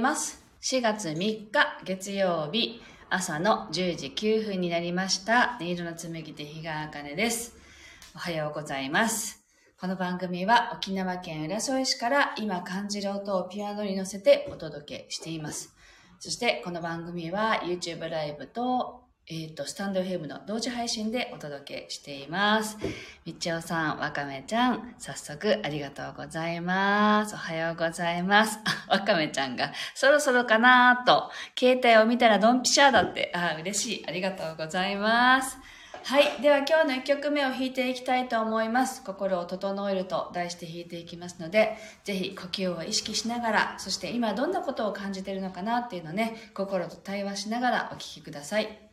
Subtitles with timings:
[0.00, 0.42] ます。
[0.62, 1.50] 4月3日
[1.84, 5.58] 月曜日朝の10時9分になりました。
[5.60, 7.54] 音色の紡手日川茜です。
[8.14, 9.44] おはようございます。
[9.78, 15.74] この番組は沖縄県浦添市から今感じる音をピアノに乗せてお届けしています。
[16.18, 22.76] そしてこの番組は YouTube ライブとえっ、と、スタンド FM の同時配信でお届けしています。
[23.24, 27.36] みちおさん、わかめちゃん、早速ありがとうございます。
[27.36, 28.58] おはようございます。
[28.90, 34.04] わかめちゃんが、そろそろかなと、携帯を見たらドンピシャーだって、あ、嬉しい。
[34.08, 35.58] ありがとうございます。
[36.02, 36.42] はい。
[36.42, 39.04] では今日の1曲目を弾いていきたいと思います。
[39.04, 48.89] 心を整えると題して弾いていきますので、ぜひ呼吸を意識しながら、そして今どんなことを感じているのかなっていうのをね、心と対話しながらお聴きください。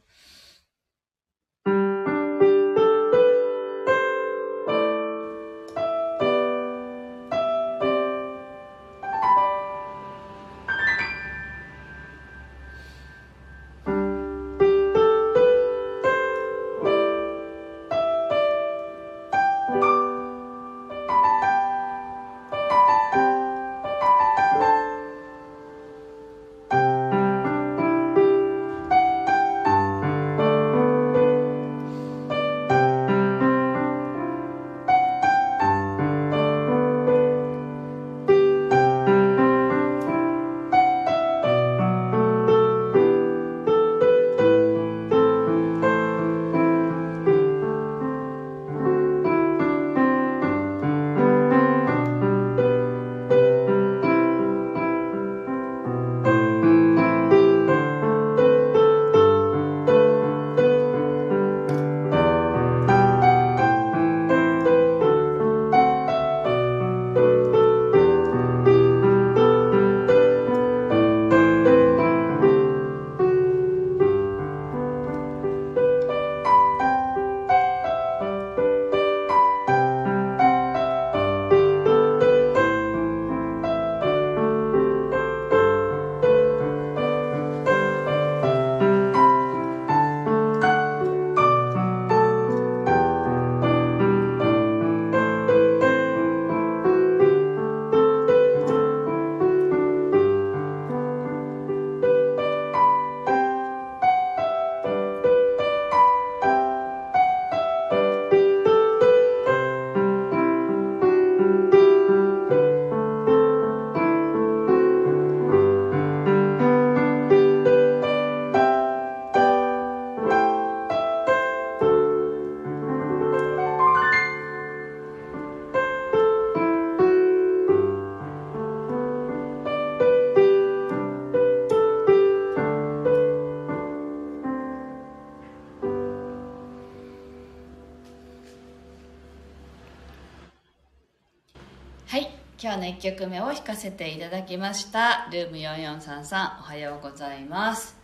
[142.60, 145.30] 今日の1曲目を弾かせていただきました。
[145.32, 147.96] ルーム4433、おはようございます。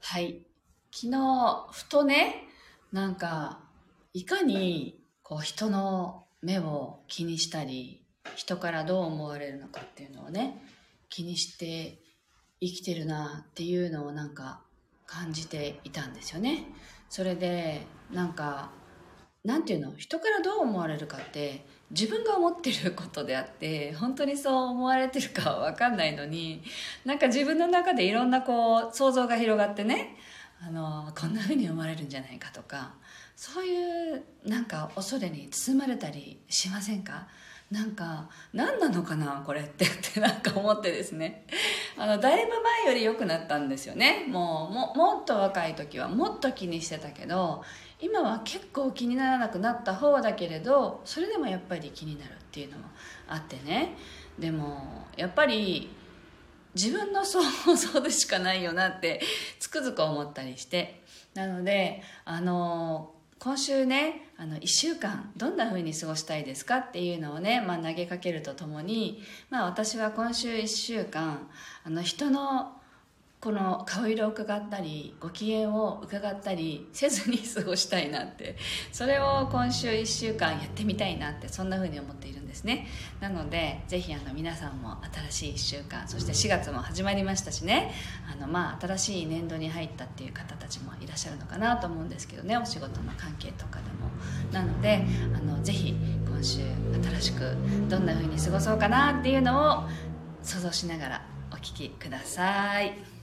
[0.00, 0.42] はい。
[0.90, 2.48] 昨日、ふとね、
[2.90, 3.60] なんか、
[4.12, 8.04] いかに、こう、人の目を気にしたり、
[8.34, 10.60] 人からどう思われるのかっていうのをね、
[11.08, 12.00] 気にして
[12.60, 14.62] 生きてるなっていうのをなんか
[15.06, 16.64] 感じていたんですよね。
[17.08, 18.72] それで、なんか、
[19.44, 19.96] なんていうの？
[19.96, 26.62] 人からどう思われるかって自分が思ってることであって本当にそう思われてるかは分かんないのに
[27.04, 30.16] なんか自分の中でいろんなこう想像が広がってね
[30.66, 32.94] あのこんな風に思われるんじゃないかとか
[33.36, 37.28] そういうなんか恐れに包まれたりしませんか？
[37.70, 41.46] なんか何なのかなこれってってなんか思ってですね。
[41.96, 42.52] あのだいぶ
[42.84, 44.26] 前より良くなったんですよね。
[44.28, 47.62] もうももっと若い時はもっと気にしてたけど
[48.02, 52.84] 今は結構気にならなくなった方だけれどそれでもやっぱり気になるっていうのも
[53.28, 53.96] あってね。
[54.38, 55.88] でもやっぱり
[56.74, 57.40] 自分の想
[57.76, 59.20] 像でしかないよなって
[59.58, 61.00] つくづく思ったりして。
[61.34, 71.48] なのであの今週ねあの1週間どんな風に過ごしたいですかっていうのをね、まあ、投げかけるとともに、まあ、私は今週1週間
[71.84, 72.76] あの人の
[73.42, 78.56] この顔色を伺ったりご機嫌を伺ったりせずに過ごしたいなって
[78.92, 82.86] それを今週1週間やってみたいなってそんな風に思っているんですね
[83.20, 84.96] なのでぜひあの皆さんも
[85.28, 87.92] 新しい1週間そして4月も始まりましたしね
[88.32, 94.08] あのまあ新しい年度に入ったっていう方たちもいらっしゃるのかなと思うんですけどねお仕事の関係とかでも
[94.52, 95.04] なので
[95.34, 95.96] あのぜひ
[96.28, 96.60] 今週
[97.10, 97.56] 新しく
[97.88, 99.88] どんな風に過ごそうかなっていうのを
[100.44, 102.80] 想像しながらお聴きくださ。
[102.80, 103.21] い。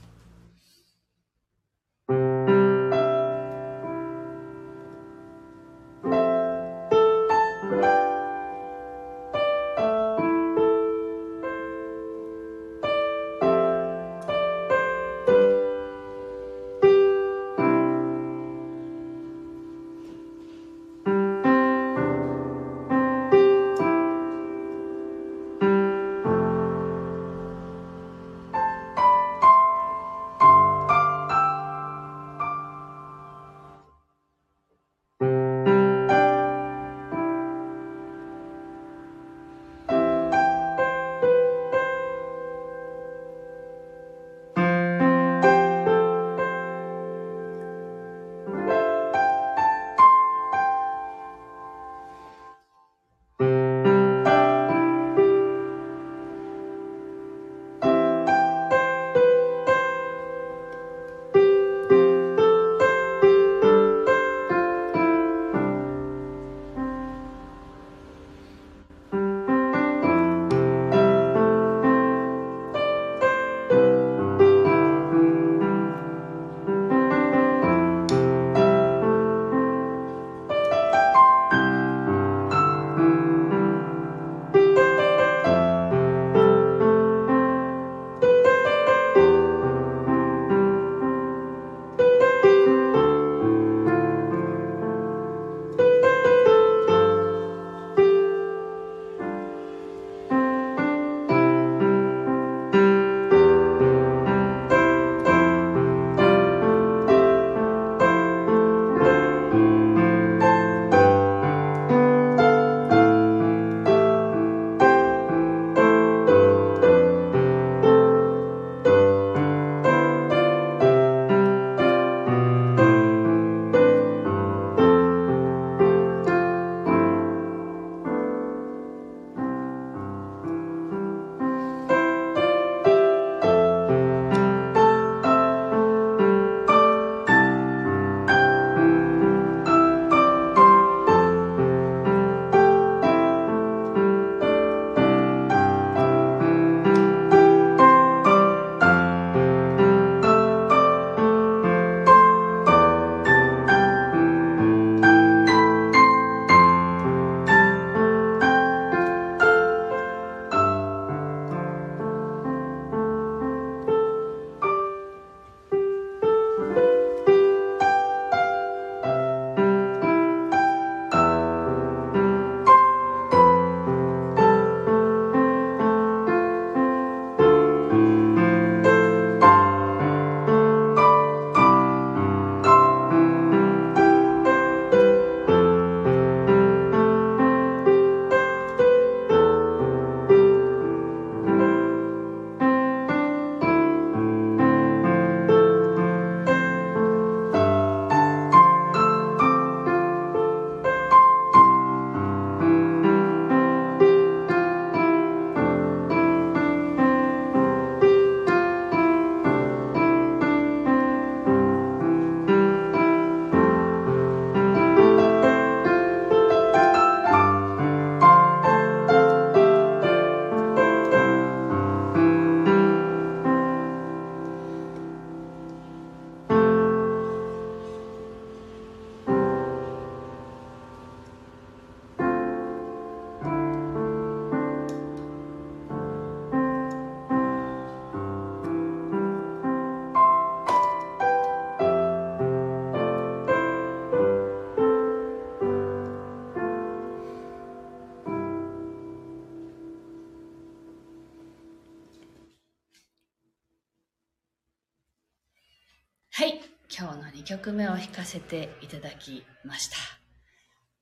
[257.00, 259.96] 今日の2曲目を弾かせていただきました。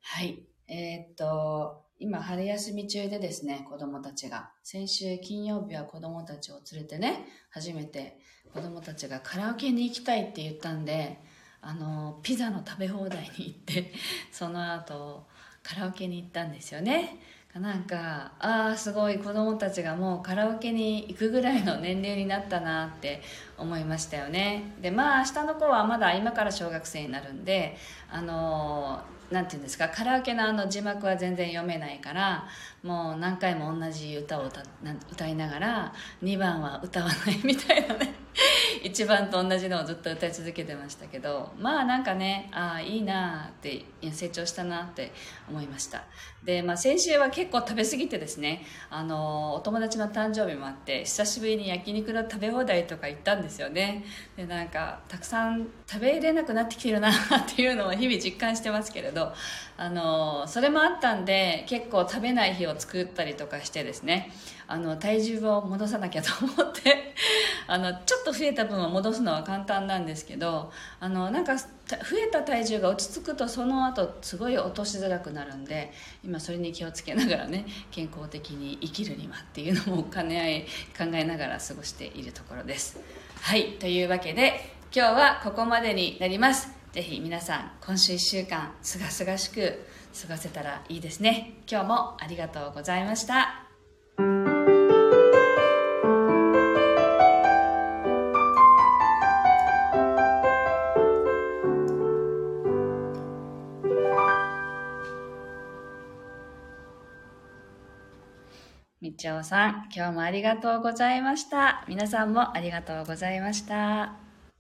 [0.01, 0.45] はい。
[0.69, 4.53] えー、っと、今春休み中でですね、子供たちが。
[4.63, 8.21] 先週金曜日は子供たちを連れてね、初めて
[8.55, 11.19] 子供たちがカラオケに行きたいって言ったんで、
[11.61, 13.93] あの、ピザの食べ放題に行って、
[14.31, 15.27] その後、
[15.65, 17.19] カラオケに行ったんですよね。
[17.55, 23.23] なんかああすごい子供たちがもうカラオケに行くぐらいの年齢になったなって
[23.59, 24.75] 思いましたよね。
[24.81, 27.77] でまあ下の子はまだ今から小学生になるんで
[28.11, 29.01] あの
[29.31, 32.47] なんていうんですかカラオケのあの字幕は全然読めないから
[32.83, 34.63] もう何回も同じ歌を歌
[35.13, 38.15] 歌いながら2番は歌わないみたいなね。
[38.85, 45.13] 1番と同じのをずっと歌い続けてましたけどまあなんかねああいいなって成長したなって
[45.49, 46.05] 思いました。
[46.45, 54.05] で、まあ、先週は結構食べ過ぎてですねあのお友達の誕生日もあって久しぶりに焼肉の食べ放題とか行ったんですですよね。
[54.37, 57.15] でなんかたくさん食べれなくなってきてるなっ
[57.55, 59.33] ていうのを日々実感してますけれど
[59.77, 64.31] あのそれもあったんで結構食べない日を作ったりとかしてですね。
[64.71, 67.15] あの体重を戻さなきゃと思って
[67.67, 71.65] あのちょっと増えた分を戻すのは簡単なんですけどあのなんか増
[72.23, 75.91] えた体重が落ち着くとその後すごい落としづらくなるんで
[76.23, 83.01] 今それに気をつけながらね健康的に生きるにはっていうのも兼ね合い考えながら過ごしているところです。
[83.41, 86.69] はいというわけで今日はここまでになります。
[86.93, 89.85] ぜひ皆さん今週1週間すがすがしく
[90.23, 91.59] 過ごせたらいいですね。
[91.71, 93.68] 今日もありがとうございました。
[109.49, 111.85] さん、今日もありがとうございました。
[111.89, 114.28] 皆さんもありがとうございました。